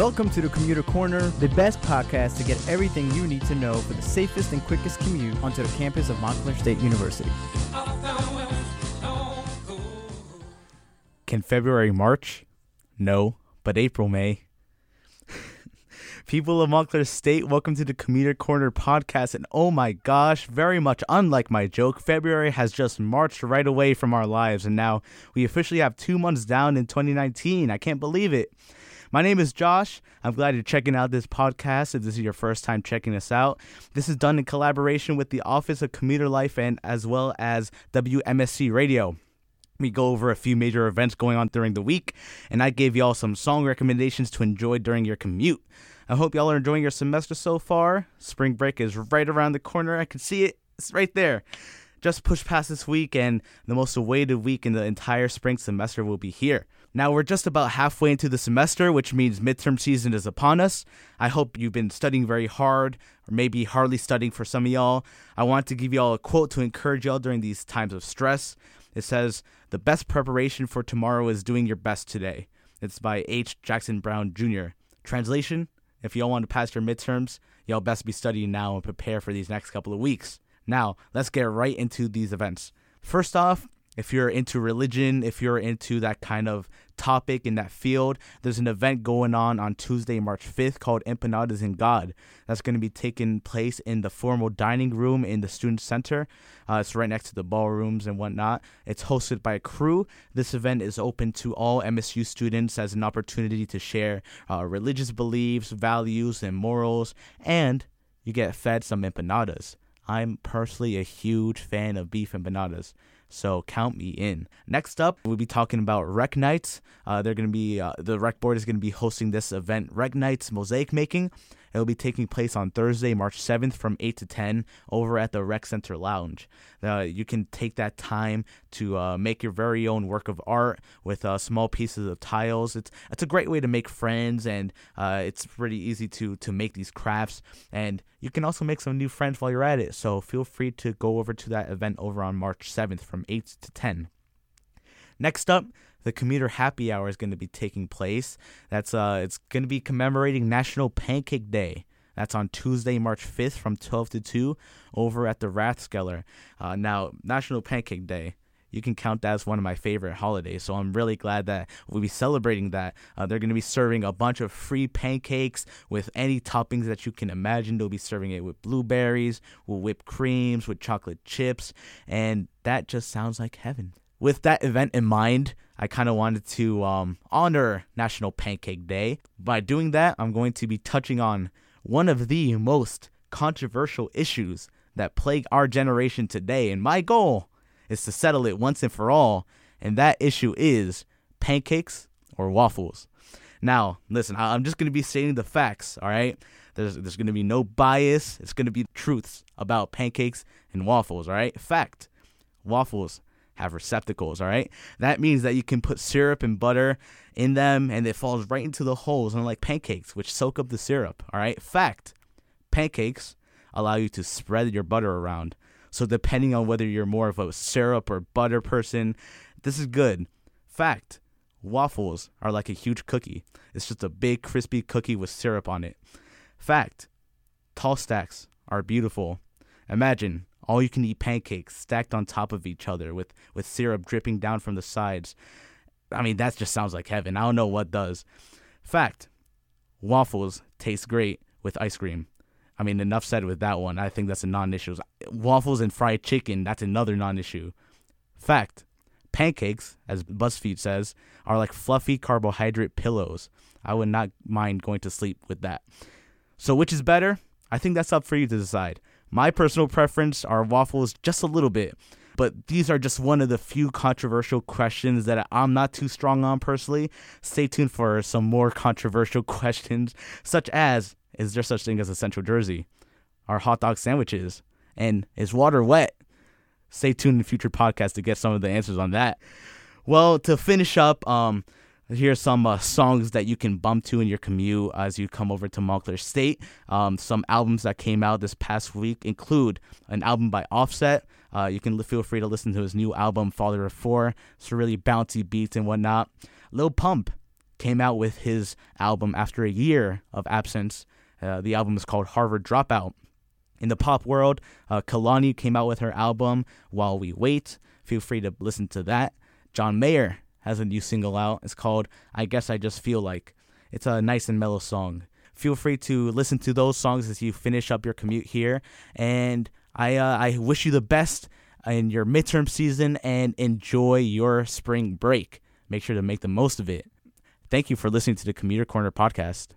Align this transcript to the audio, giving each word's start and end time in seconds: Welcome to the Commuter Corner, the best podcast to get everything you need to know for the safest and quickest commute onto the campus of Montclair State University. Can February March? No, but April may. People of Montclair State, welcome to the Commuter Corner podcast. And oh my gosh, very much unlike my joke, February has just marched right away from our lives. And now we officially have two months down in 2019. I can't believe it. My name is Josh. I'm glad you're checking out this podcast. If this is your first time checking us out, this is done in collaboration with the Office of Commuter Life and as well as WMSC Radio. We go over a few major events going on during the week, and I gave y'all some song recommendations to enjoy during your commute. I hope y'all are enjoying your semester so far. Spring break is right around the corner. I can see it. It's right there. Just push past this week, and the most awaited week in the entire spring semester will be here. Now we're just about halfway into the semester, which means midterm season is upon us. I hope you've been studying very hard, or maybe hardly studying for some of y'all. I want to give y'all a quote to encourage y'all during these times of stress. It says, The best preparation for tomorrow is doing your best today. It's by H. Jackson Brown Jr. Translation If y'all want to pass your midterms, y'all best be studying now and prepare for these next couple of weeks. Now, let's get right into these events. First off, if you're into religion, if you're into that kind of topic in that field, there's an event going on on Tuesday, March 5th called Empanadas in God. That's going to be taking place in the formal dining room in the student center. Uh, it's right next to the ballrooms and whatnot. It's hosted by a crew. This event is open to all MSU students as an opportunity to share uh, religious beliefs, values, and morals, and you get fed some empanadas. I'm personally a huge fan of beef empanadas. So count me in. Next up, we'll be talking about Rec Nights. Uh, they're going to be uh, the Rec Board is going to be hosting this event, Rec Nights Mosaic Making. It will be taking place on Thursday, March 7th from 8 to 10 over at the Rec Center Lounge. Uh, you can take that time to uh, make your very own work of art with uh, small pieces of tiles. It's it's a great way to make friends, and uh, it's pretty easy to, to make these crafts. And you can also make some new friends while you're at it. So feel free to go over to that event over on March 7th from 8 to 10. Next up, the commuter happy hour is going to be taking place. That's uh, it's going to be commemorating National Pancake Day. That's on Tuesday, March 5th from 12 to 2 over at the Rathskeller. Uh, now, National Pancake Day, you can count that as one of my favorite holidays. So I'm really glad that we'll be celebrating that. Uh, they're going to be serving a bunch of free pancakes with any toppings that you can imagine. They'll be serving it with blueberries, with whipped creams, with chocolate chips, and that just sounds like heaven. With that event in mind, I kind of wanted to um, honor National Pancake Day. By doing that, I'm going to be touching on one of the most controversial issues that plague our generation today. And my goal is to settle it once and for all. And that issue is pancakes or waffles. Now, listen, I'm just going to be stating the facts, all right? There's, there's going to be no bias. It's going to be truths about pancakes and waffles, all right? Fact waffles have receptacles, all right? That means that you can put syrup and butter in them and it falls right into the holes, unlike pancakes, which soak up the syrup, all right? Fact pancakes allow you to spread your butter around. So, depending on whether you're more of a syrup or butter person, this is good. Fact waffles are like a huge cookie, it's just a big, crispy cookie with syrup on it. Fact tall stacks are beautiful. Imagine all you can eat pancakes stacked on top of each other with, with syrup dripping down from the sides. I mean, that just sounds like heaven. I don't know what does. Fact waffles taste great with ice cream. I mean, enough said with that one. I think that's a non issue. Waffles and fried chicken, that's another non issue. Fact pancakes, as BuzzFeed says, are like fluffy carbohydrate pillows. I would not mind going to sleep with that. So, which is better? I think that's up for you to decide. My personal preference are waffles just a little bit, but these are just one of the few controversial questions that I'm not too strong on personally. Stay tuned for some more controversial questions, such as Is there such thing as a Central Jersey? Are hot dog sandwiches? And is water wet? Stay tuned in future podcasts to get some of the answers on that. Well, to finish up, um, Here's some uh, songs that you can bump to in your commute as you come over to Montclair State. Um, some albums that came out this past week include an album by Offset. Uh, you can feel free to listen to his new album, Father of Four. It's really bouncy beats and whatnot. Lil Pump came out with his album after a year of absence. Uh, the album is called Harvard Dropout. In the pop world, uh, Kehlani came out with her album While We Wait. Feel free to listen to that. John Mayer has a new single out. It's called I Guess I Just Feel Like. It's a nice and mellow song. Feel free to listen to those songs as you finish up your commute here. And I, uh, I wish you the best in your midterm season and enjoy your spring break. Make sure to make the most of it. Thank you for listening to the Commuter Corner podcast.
Welcome 0.00 0.30
to 0.30 0.40
the 0.40 0.48
Commuter 0.48 0.82
Corner, 0.82 1.20
the 1.20 1.48
best 1.48 1.78
podcast 1.82 2.38
to 2.38 2.42
get 2.42 2.56
everything 2.70 3.10
you 3.12 3.26
need 3.26 3.42
to 3.42 3.54
know 3.54 3.74
for 3.74 3.92
the 3.92 4.00
safest 4.00 4.50
and 4.54 4.62
quickest 4.62 4.98
commute 5.00 5.36
onto 5.42 5.62
the 5.62 5.68
campus 5.76 6.08
of 6.08 6.18
Montclair 6.22 6.54
State 6.54 6.78
University. 6.78 7.28
Can 11.26 11.42
February 11.42 11.92
March? 11.92 12.46
No, 12.98 13.36
but 13.62 13.76
April 13.76 14.08
may. 14.08 14.44
People 16.26 16.62
of 16.62 16.70
Montclair 16.70 17.04
State, 17.04 17.48
welcome 17.48 17.74
to 17.74 17.84
the 17.84 17.92
Commuter 17.92 18.32
Corner 18.32 18.70
podcast. 18.70 19.34
And 19.34 19.44
oh 19.52 19.70
my 19.70 19.92
gosh, 19.92 20.46
very 20.46 20.80
much 20.80 21.04
unlike 21.10 21.50
my 21.50 21.66
joke, 21.66 22.00
February 22.00 22.52
has 22.52 22.72
just 22.72 22.98
marched 23.00 23.42
right 23.42 23.66
away 23.66 23.92
from 23.92 24.14
our 24.14 24.26
lives. 24.26 24.64
And 24.64 24.74
now 24.74 25.02
we 25.34 25.44
officially 25.44 25.80
have 25.80 25.94
two 25.94 26.18
months 26.18 26.46
down 26.46 26.78
in 26.78 26.86
2019. 26.86 27.70
I 27.70 27.76
can't 27.76 28.00
believe 28.00 28.32
it. 28.32 28.50
My 29.12 29.22
name 29.22 29.40
is 29.40 29.52
Josh. 29.52 30.00
I'm 30.22 30.34
glad 30.34 30.54
you're 30.54 30.62
checking 30.62 30.94
out 30.94 31.10
this 31.10 31.26
podcast. 31.26 31.96
If 31.96 32.02
this 32.02 32.14
is 32.14 32.20
your 32.20 32.32
first 32.32 32.62
time 32.62 32.80
checking 32.80 33.16
us 33.16 33.32
out, 33.32 33.58
this 33.92 34.08
is 34.08 34.14
done 34.14 34.38
in 34.38 34.44
collaboration 34.44 35.16
with 35.16 35.30
the 35.30 35.40
Office 35.40 35.82
of 35.82 35.90
Commuter 35.90 36.28
Life 36.28 36.56
and 36.56 36.78
as 36.84 37.08
well 37.08 37.34
as 37.36 37.72
WMSC 37.92 38.72
Radio. 38.72 39.16
We 39.80 39.90
go 39.90 40.10
over 40.10 40.30
a 40.30 40.36
few 40.36 40.54
major 40.54 40.86
events 40.86 41.16
going 41.16 41.36
on 41.36 41.48
during 41.48 41.74
the 41.74 41.82
week, 41.82 42.14
and 42.50 42.62
I 42.62 42.70
gave 42.70 42.94
y'all 42.94 43.14
some 43.14 43.34
song 43.34 43.64
recommendations 43.64 44.30
to 44.30 44.44
enjoy 44.44 44.78
during 44.78 45.04
your 45.04 45.16
commute. 45.16 45.60
I 46.08 46.14
hope 46.14 46.36
y'all 46.36 46.52
are 46.52 46.58
enjoying 46.58 46.82
your 46.82 46.92
semester 46.92 47.34
so 47.34 47.58
far. 47.58 48.06
Spring 48.20 48.54
break 48.54 48.80
is 48.80 48.96
right 48.96 49.28
around 49.28 49.52
the 49.52 49.58
corner. 49.58 49.98
I 49.98 50.04
can 50.04 50.20
see 50.20 50.44
it. 50.44 50.56
It's 50.78 50.94
right 50.94 51.12
there. 51.16 51.42
Just 52.00 52.22
push 52.22 52.44
past 52.44 52.68
this 52.68 52.86
week, 52.86 53.16
and 53.16 53.42
the 53.66 53.74
most 53.74 53.96
awaited 53.96 54.44
week 54.44 54.66
in 54.66 54.72
the 54.72 54.84
entire 54.84 55.28
spring 55.28 55.58
semester 55.58 56.04
will 56.04 56.16
be 56.16 56.30
here. 56.30 56.66
Now 56.92 57.12
we're 57.12 57.22
just 57.22 57.46
about 57.46 57.72
halfway 57.72 58.10
into 58.10 58.28
the 58.28 58.36
semester, 58.36 58.90
which 58.90 59.14
means 59.14 59.38
midterm 59.38 59.78
season 59.78 60.12
is 60.12 60.26
upon 60.26 60.58
us. 60.58 60.84
I 61.20 61.28
hope 61.28 61.56
you've 61.56 61.72
been 61.72 61.90
studying 61.90 62.26
very 62.26 62.48
hard, 62.48 62.98
or 63.28 63.34
maybe 63.34 63.62
hardly 63.62 63.96
studying 63.96 64.32
for 64.32 64.44
some 64.44 64.66
of 64.66 64.72
y'all. 64.72 65.04
I 65.36 65.44
want 65.44 65.66
to 65.66 65.76
give 65.76 65.94
y'all 65.94 66.14
a 66.14 66.18
quote 66.18 66.50
to 66.52 66.60
encourage 66.60 67.04
y'all 67.04 67.20
during 67.20 67.42
these 67.42 67.64
times 67.64 67.92
of 67.92 68.02
stress. 68.02 68.56
It 68.92 69.02
says, 69.02 69.44
The 69.70 69.78
best 69.78 70.08
preparation 70.08 70.66
for 70.66 70.82
tomorrow 70.82 71.28
is 71.28 71.44
doing 71.44 71.64
your 71.64 71.76
best 71.76 72.08
today. 72.08 72.48
It's 72.82 72.98
by 72.98 73.24
H. 73.28 73.60
Jackson 73.62 74.00
Brown 74.00 74.32
Jr. 74.34 74.68
Translation 75.04 75.68
If 76.02 76.16
y'all 76.16 76.30
want 76.30 76.42
to 76.42 76.52
pass 76.52 76.74
your 76.74 76.82
midterms, 76.82 77.38
y'all 77.66 77.80
best 77.80 78.04
be 78.04 78.10
studying 78.10 78.50
now 78.50 78.74
and 78.74 78.82
prepare 78.82 79.20
for 79.20 79.32
these 79.32 79.48
next 79.48 79.70
couple 79.70 79.92
of 79.92 80.00
weeks. 80.00 80.40
Now, 80.66 80.96
let's 81.14 81.30
get 81.30 81.42
right 81.42 81.76
into 81.76 82.08
these 82.08 82.32
events. 82.32 82.72
First 83.00 83.36
off, 83.36 83.68
if 84.00 84.14
you're 84.14 84.30
into 84.30 84.58
religion, 84.58 85.22
if 85.22 85.42
you're 85.42 85.58
into 85.58 86.00
that 86.00 86.22
kind 86.22 86.48
of 86.48 86.70
topic 86.96 87.44
in 87.44 87.54
that 87.56 87.70
field, 87.70 88.18
there's 88.40 88.58
an 88.58 88.66
event 88.66 89.02
going 89.02 89.34
on 89.34 89.60
on 89.60 89.74
Tuesday, 89.74 90.18
March 90.18 90.42
5th 90.50 90.78
called 90.78 91.02
Empanadas 91.04 91.60
in 91.60 91.74
God. 91.74 92.14
That's 92.46 92.62
going 92.62 92.74
to 92.74 92.80
be 92.80 92.88
taking 92.88 93.40
place 93.40 93.78
in 93.80 94.00
the 94.00 94.08
formal 94.08 94.48
dining 94.48 94.94
room 94.94 95.22
in 95.22 95.42
the 95.42 95.48
student 95.48 95.82
center. 95.82 96.26
Uh, 96.66 96.78
it's 96.80 96.94
right 96.94 97.10
next 97.10 97.28
to 97.28 97.34
the 97.34 97.44
ballrooms 97.44 98.06
and 98.06 98.18
whatnot. 98.18 98.62
It's 98.86 99.04
hosted 99.04 99.42
by 99.42 99.52
a 99.52 99.60
crew. 99.60 100.06
This 100.32 100.54
event 100.54 100.80
is 100.80 100.98
open 100.98 101.32
to 101.34 101.52
all 101.54 101.82
MSU 101.82 102.24
students 102.24 102.78
as 102.78 102.94
an 102.94 103.04
opportunity 103.04 103.66
to 103.66 103.78
share 103.78 104.22
uh, 104.50 104.64
religious 104.64 105.12
beliefs, 105.12 105.72
values, 105.72 106.42
and 106.42 106.56
morals, 106.56 107.14
and 107.44 107.84
you 108.24 108.32
get 108.32 108.56
fed 108.56 108.82
some 108.82 109.02
empanadas. 109.02 109.76
I'm 110.08 110.38
personally 110.42 110.96
a 110.96 111.02
huge 111.02 111.60
fan 111.60 111.98
of 111.98 112.10
beef 112.10 112.32
empanadas. 112.32 112.94
So 113.30 113.62
count 113.62 113.96
me 113.96 114.10
in. 114.10 114.48
Next 114.66 115.00
up, 115.00 115.18
we'll 115.24 115.36
be 115.36 115.46
talking 115.46 115.78
about 115.78 116.02
Rec 116.02 116.36
Nights. 116.36 116.82
Uh, 117.06 117.22
they're 117.22 117.34
going 117.34 117.48
to 117.48 117.52
be 117.52 117.80
uh, 117.80 117.92
the 117.98 118.18
Rec 118.18 118.40
Board 118.40 118.56
is 118.56 118.64
going 118.64 118.76
to 118.76 118.80
be 118.80 118.90
hosting 118.90 119.30
this 119.30 119.52
event, 119.52 119.90
Rec 119.92 120.14
Nights 120.14 120.52
Mosaic 120.52 120.92
Making. 120.92 121.30
It 121.72 121.78
will 121.78 121.84
be 121.84 121.94
taking 121.94 122.26
place 122.26 122.56
on 122.56 122.70
Thursday, 122.70 123.14
March 123.14 123.40
7th 123.40 123.74
from 123.74 123.96
8 124.00 124.16
to 124.18 124.26
10 124.26 124.64
over 124.90 125.18
at 125.18 125.32
the 125.32 125.44
Rec 125.44 125.66
Center 125.66 125.96
Lounge. 125.96 126.48
Uh, 126.82 127.00
you 127.00 127.24
can 127.24 127.46
take 127.52 127.76
that 127.76 127.96
time 127.96 128.44
to 128.72 128.98
uh, 128.98 129.18
make 129.18 129.42
your 129.42 129.52
very 129.52 129.86
own 129.86 130.06
work 130.06 130.28
of 130.28 130.40
art 130.46 130.80
with 131.04 131.24
uh, 131.24 131.38
small 131.38 131.68
pieces 131.68 132.06
of 132.06 132.18
tiles. 132.20 132.76
It's 132.76 132.90
it's 133.10 133.22
a 133.22 133.26
great 133.26 133.50
way 133.50 133.60
to 133.60 133.68
make 133.68 133.88
friends, 133.88 134.46
and 134.46 134.72
uh, 134.96 135.22
it's 135.24 135.46
pretty 135.46 135.78
easy 135.78 136.08
to, 136.08 136.36
to 136.36 136.52
make 136.52 136.74
these 136.74 136.90
crafts. 136.90 137.42
And 137.72 138.02
you 138.20 138.30
can 138.30 138.44
also 138.44 138.64
make 138.64 138.80
some 138.80 138.98
new 138.98 139.08
friends 139.08 139.40
while 139.40 139.50
you're 139.50 139.62
at 139.62 139.78
it. 139.78 139.94
So 139.94 140.20
feel 140.20 140.44
free 140.44 140.70
to 140.72 140.92
go 140.94 141.18
over 141.18 141.32
to 141.34 141.50
that 141.50 141.70
event 141.70 141.96
over 141.98 142.22
on 142.22 142.36
March 142.36 142.72
7th 142.72 143.00
from 143.00 143.24
8 143.28 143.46
to 143.60 143.70
10. 143.70 144.08
Next 145.20 145.50
up, 145.50 145.66
the 146.02 146.12
commuter 146.12 146.48
happy 146.48 146.90
hour 146.90 147.06
is 147.06 147.16
going 147.16 147.30
to 147.30 147.36
be 147.36 147.46
taking 147.46 147.86
place. 147.86 148.38
That's 148.70 148.94
uh, 148.94 149.20
it's 149.22 149.36
going 149.36 149.62
to 149.62 149.68
be 149.68 149.78
commemorating 149.78 150.48
National 150.48 150.88
Pancake 150.88 151.50
Day. 151.50 151.84
That's 152.16 152.34
on 152.34 152.48
Tuesday, 152.48 152.98
March 152.98 153.24
5th 153.24 153.52
from 153.52 153.76
12 153.76 154.10
to 154.10 154.20
2 154.20 154.56
over 154.94 155.26
at 155.26 155.40
the 155.40 155.46
Rathskeller. 155.46 156.24
Uh, 156.58 156.74
now, 156.74 157.12
National 157.22 157.62
Pancake 157.62 158.06
Day, 158.06 158.34
you 158.70 158.80
can 158.80 158.94
count 158.94 159.22
that 159.22 159.34
as 159.34 159.46
one 159.46 159.58
of 159.58 159.62
my 159.62 159.74
favorite 159.74 160.14
holidays. 160.14 160.62
So 160.62 160.74
I'm 160.74 160.92
really 160.92 161.16
glad 161.16 161.46
that 161.46 161.68
we'll 161.88 162.00
be 162.00 162.08
celebrating 162.08 162.70
that. 162.70 162.94
Uh, 163.16 163.26
they're 163.26 163.38
going 163.38 163.50
to 163.50 163.54
be 163.54 163.60
serving 163.60 164.04
a 164.04 164.12
bunch 164.12 164.40
of 164.40 164.50
free 164.50 164.88
pancakes 164.88 165.66
with 165.88 166.08
any 166.14 166.40
toppings 166.40 166.86
that 166.86 167.04
you 167.04 167.12
can 167.12 167.30
imagine. 167.30 167.78
They'll 167.78 167.88
be 167.88 167.98
serving 167.98 168.30
it 168.30 168.44
with 168.44 168.60
blueberries, 168.62 169.40
with 169.66 169.80
whipped 169.80 170.06
creams, 170.06 170.66
with 170.66 170.80
chocolate 170.80 171.24
chips, 171.24 171.72
and 172.06 172.48
that 172.62 172.88
just 172.88 173.10
sounds 173.10 173.38
like 173.38 173.56
heaven. 173.56 173.92
With 174.20 174.42
that 174.42 174.62
event 174.62 174.94
in 174.94 175.06
mind, 175.06 175.54
I 175.78 175.86
kind 175.86 176.06
of 176.06 176.14
wanted 176.14 176.46
to 176.48 176.84
um, 176.84 177.16
honor 177.30 177.86
National 177.96 178.30
Pancake 178.30 178.86
Day. 178.86 179.18
By 179.38 179.60
doing 179.60 179.92
that, 179.92 180.14
I'm 180.18 180.30
going 180.30 180.52
to 180.52 180.66
be 180.66 180.76
touching 180.76 181.20
on 181.20 181.50
one 181.82 182.06
of 182.06 182.28
the 182.28 182.54
most 182.56 183.08
controversial 183.30 184.10
issues 184.12 184.68
that 184.94 185.14
plague 185.14 185.46
our 185.50 185.66
generation 185.66 186.28
today. 186.28 186.70
And 186.70 186.82
my 186.82 187.00
goal 187.00 187.48
is 187.88 188.04
to 188.04 188.12
settle 188.12 188.44
it 188.44 188.58
once 188.58 188.82
and 188.82 188.92
for 188.92 189.10
all. 189.10 189.46
And 189.80 189.96
that 189.96 190.18
issue 190.20 190.54
is 190.58 191.06
pancakes 191.40 192.06
or 192.36 192.50
waffles. 192.50 193.08
Now, 193.62 194.00
listen, 194.10 194.36
I'm 194.36 194.64
just 194.64 194.76
going 194.76 194.86
to 194.86 194.90
be 194.90 195.00
stating 195.00 195.34
the 195.34 195.44
facts, 195.44 195.96
all 196.02 196.10
right? 196.10 196.36
There's, 196.74 196.96
there's 196.96 197.16
going 197.16 197.26
to 197.26 197.32
be 197.32 197.42
no 197.42 197.64
bias. 197.64 198.38
It's 198.42 198.52
going 198.52 198.66
to 198.66 198.70
be 198.70 198.84
truths 198.92 199.44
about 199.56 199.92
pancakes 199.92 200.44
and 200.74 200.86
waffles, 200.86 201.26
all 201.26 201.34
right? 201.34 201.58
Fact 201.58 202.10
waffles 202.64 203.22
have 203.60 203.74
receptacles, 203.74 204.40
all 204.40 204.48
right? 204.48 204.70
That 204.98 205.20
means 205.20 205.42
that 205.42 205.54
you 205.54 205.62
can 205.62 205.80
put 205.80 205.98
syrup 205.98 206.42
and 206.42 206.58
butter 206.58 206.98
in 207.34 207.54
them 207.54 207.90
and 207.90 208.06
it 208.06 208.16
falls 208.16 208.46
right 208.50 208.64
into 208.64 208.84
the 208.84 208.94
holes, 208.94 209.34
unlike 209.34 209.60
pancakes, 209.60 210.16
which 210.16 210.32
soak 210.32 210.58
up 210.58 210.68
the 210.68 210.78
syrup, 210.78 211.22
all 211.32 211.40
right? 211.40 211.60
Fact 211.60 212.14
pancakes 212.70 213.36
allow 213.74 213.96
you 213.96 214.08
to 214.10 214.24
spread 214.24 214.72
your 214.72 214.82
butter 214.82 215.10
around. 215.10 215.54
So, 215.90 216.06
depending 216.06 216.54
on 216.54 216.66
whether 216.66 216.84
you're 216.84 217.06
more 217.06 217.28
of 217.28 217.38
a 217.38 217.52
syrup 217.52 218.10
or 218.10 218.20
butter 218.20 218.60
person, 218.60 219.16
this 219.62 219.78
is 219.78 219.86
good. 219.86 220.26
Fact 220.68 221.20
waffles 221.62 222.30
are 222.40 222.52
like 222.52 222.68
a 222.68 222.74
huge 222.74 223.06
cookie, 223.06 223.44
it's 223.74 223.88
just 223.88 224.04
a 224.04 224.08
big, 224.08 224.42
crispy 224.42 224.82
cookie 224.82 225.16
with 225.16 225.30
syrup 225.30 225.68
on 225.68 225.84
it. 225.84 225.96
Fact 226.58 227.08
tall 227.74 227.96
stacks 227.96 228.48
are 228.68 228.82
beautiful. 228.82 229.40
Imagine 229.88 230.46
all 230.68 230.82
you 230.82 230.88
can 230.88 231.04
eat 231.04 231.18
pancakes 231.18 231.76
stacked 231.76 232.14
on 232.14 232.26
top 232.26 232.52
of 232.52 232.66
each 232.66 232.88
other 232.88 233.14
with, 233.14 233.32
with 233.54 233.66
syrup 233.66 234.06
dripping 234.06 234.38
down 234.38 234.60
from 234.60 234.74
the 234.74 234.82
sides. 234.82 235.34
I 236.12 236.22
mean, 236.22 236.36
that 236.38 236.56
just 236.56 236.72
sounds 236.72 236.94
like 236.94 237.08
heaven. 237.08 237.36
I 237.36 237.42
don't 237.42 237.56
know 237.56 237.66
what 237.66 237.90
does. 237.90 238.24
Fact 238.82 239.28
waffles 240.00 240.62
taste 240.78 241.08
great 241.08 241.40
with 241.62 241.80
ice 241.80 241.96
cream. 241.96 242.26
I 242.78 242.82
mean, 242.82 242.98
enough 242.98 243.24
said 243.24 243.44
with 243.44 243.60
that 243.60 243.78
one. 243.78 243.98
I 243.98 244.08
think 244.08 244.28
that's 244.28 244.44
a 244.44 244.46
non 244.46 244.72
issue. 244.72 244.96
Waffles 245.30 245.80
and 245.80 245.92
fried 245.92 246.22
chicken, 246.22 246.64
that's 246.64 246.82
another 246.82 247.16
non 247.16 247.36
issue. 247.38 247.72
Fact 248.36 248.84
pancakes, 249.32 249.96
as 250.08 250.24
BuzzFeed 250.24 250.78
says, 250.78 251.14
are 251.46 251.58
like 251.58 251.72
fluffy 251.72 252.18
carbohydrate 252.18 252.96
pillows. 252.96 253.48
I 253.84 253.94
would 253.94 254.08
not 254.08 254.30
mind 254.46 254.82
going 254.82 255.00
to 255.00 255.10
sleep 255.10 255.38
with 255.48 255.60
that. 255.60 255.82
So, 256.56 256.74
which 256.74 256.92
is 256.92 257.02
better? 257.02 257.38
I 257.70 257.78
think 257.78 257.94
that's 257.94 258.12
up 258.12 258.24
for 258.24 258.36
you 258.36 258.46
to 258.46 258.56
decide. 258.56 259.00
My 259.30 259.50
personal 259.50 259.86
preference 259.86 260.44
are 260.44 260.64
waffles 260.64 261.14
just 261.22 261.42
a 261.42 261.46
little 261.46 261.70
bit, 261.70 261.96
but 262.36 262.66
these 262.66 262.90
are 262.90 262.98
just 262.98 263.20
one 263.20 263.40
of 263.40 263.48
the 263.48 263.58
few 263.58 263.90
controversial 263.90 264.60
questions 264.60 265.24
that 265.26 265.46
I'm 265.52 265.72
not 265.72 265.92
too 265.92 266.08
strong 266.08 266.42
on 266.44 266.58
personally. 266.58 267.10
Stay 267.40 267.68
tuned 267.68 267.92
for 267.92 268.22
some 268.22 268.44
more 268.44 268.70
controversial 268.70 269.42
questions, 269.58 270.14
such 270.42 270.68
as 270.70 271.14
Is 271.38 271.54
there 271.54 271.62
such 271.62 271.84
thing 271.84 272.00
as 272.00 272.08
a 272.08 272.14
Central 272.14 272.44
Jersey? 272.44 272.86
Are 273.48 273.60
hot 273.60 273.80
dog 273.80 273.98
sandwiches? 273.98 274.62
And 274.96 275.26
is 275.36 275.54
water 275.54 275.82
wet? 275.82 276.14
Stay 276.90 277.12
tuned 277.12 277.38
in 277.38 277.44
future 277.44 277.70
podcasts 277.70 278.14
to 278.14 278.22
get 278.22 278.36
some 278.36 278.52
of 278.52 278.60
the 278.60 278.68
answers 278.68 278.98
on 278.98 279.12
that. 279.12 279.38
Well, 280.06 280.40
to 280.40 280.56
finish 280.56 280.96
up, 280.96 281.26
um, 281.28 281.64
Here's 282.12 282.40
some 282.40 282.66
uh, 282.66 282.78
songs 282.78 283.30
that 283.30 283.46
you 283.46 283.56
can 283.56 283.76
bump 283.76 284.04
to 284.06 284.20
in 284.20 284.26
your 284.26 284.38
commute 284.38 284.90
as 284.96 285.16
you 285.16 285.28
come 285.28 285.52
over 285.52 285.68
to 285.68 285.80
Montclair 285.80 286.16
State. 286.16 286.60
Um, 286.88 287.16
some 287.16 287.44
albums 287.48 287.84
that 287.84 287.98
came 287.98 288.24
out 288.24 288.40
this 288.40 288.54
past 288.54 288.96
week 288.96 289.24
include 289.24 289.78
an 290.08 290.24
album 290.24 290.50
by 290.50 290.66
Offset. 290.72 291.24
Uh, 291.54 291.66
you 291.66 291.78
can 291.78 292.02
feel 292.02 292.24
free 292.24 292.40
to 292.40 292.48
listen 292.48 292.72
to 292.72 292.80
his 292.80 292.96
new 292.96 293.14
album, 293.14 293.52
Father 293.52 293.84
of 293.84 293.92
Four. 293.92 294.34
It's 294.56 294.72
really 294.72 294.96
bouncy 294.96 295.48
beats 295.48 295.76
and 295.76 295.86
whatnot. 295.86 296.28
Lil 296.72 296.90
Pump 296.90 297.30
came 297.78 298.00
out 298.00 298.18
with 298.18 298.38
his 298.38 298.74
album 298.98 299.32
after 299.36 299.64
a 299.64 299.70
year 299.70 300.22
of 300.32 300.48
absence. 300.48 301.06
Uh, 301.40 301.60
the 301.60 301.76
album 301.76 301.96
is 301.96 302.04
called 302.04 302.26
Harvard 302.26 302.64
Dropout. 302.64 303.14
In 303.78 303.88
the 303.88 303.96
pop 303.96 304.26
world, 304.26 304.60
uh, 304.90 305.00
Kehlani 305.00 305.56
came 305.56 305.76
out 305.76 305.86
with 305.86 306.00
her 306.00 306.12
album 306.12 306.64
While 306.90 307.20
We 307.20 307.32
Wait. 307.32 307.78
Feel 308.02 308.20
free 308.20 308.40
to 308.40 308.52
listen 308.58 308.88
to 308.88 309.04
that. 309.04 309.32
John 309.72 310.00
Mayer 310.00 310.38
has 310.60 310.80
a 310.80 310.84
new 310.84 311.00
single 311.00 311.36
out. 311.36 311.60
It's 311.62 311.74
called 311.74 312.08
I 312.34 312.44
Guess 312.46 312.70
I 312.70 312.78
Just 312.78 313.00
Feel 313.00 313.20
Like. 313.20 313.54
It's 313.92 314.06
a 314.06 314.22
nice 314.22 314.48
and 314.48 314.58
mellow 314.58 314.78
song. 314.78 315.24
Feel 315.54 315.76
free 315.76 315.96
to 315.98 316.30
listen 316.30 316.58
to 316.60 316.72
those 316.72 316.96
songs 316.96 317.28
as 317.28 317.42
you 317.42 317.52
finish 317.52 317.90
up 317.90 318.04
your 318.04 318.14
commute 318.14 318.46
here. 318.46 318.82
And 319.14 319.68
I, 319.94 320.16
uh, 320.16 320.38
I 320.38 320.58
wish 320.58 320.86
you 320.86 320.92
the 320.92 321.00
best 321.00 321.48
in 321.86 322.10
your 322.10 322.24
midterm 322.24 322.68
season 322.68 323.16
and 323.18 323.54
enjoy 323.58 324.16
your 324.16 324.64
spring 324.64 325.14
break. 325.14 325.60
Make 325.88 326.02
sure 326.02 326.16
to 326.16 326.22
make 326.22 326.40
the 326.40 326.48
most 326.48 326.78
of 326.80 326.88
it. 326.88 327.10
Thank 327.68 327.90
you 327.90 327.96
for 327.96 328.10
listening 328.10 328.36
to 328.36 328.44
the 328.44 328.52
Commuter 328.52 328.84
Corner 328.84 329.10
podcast. 329.10 329.68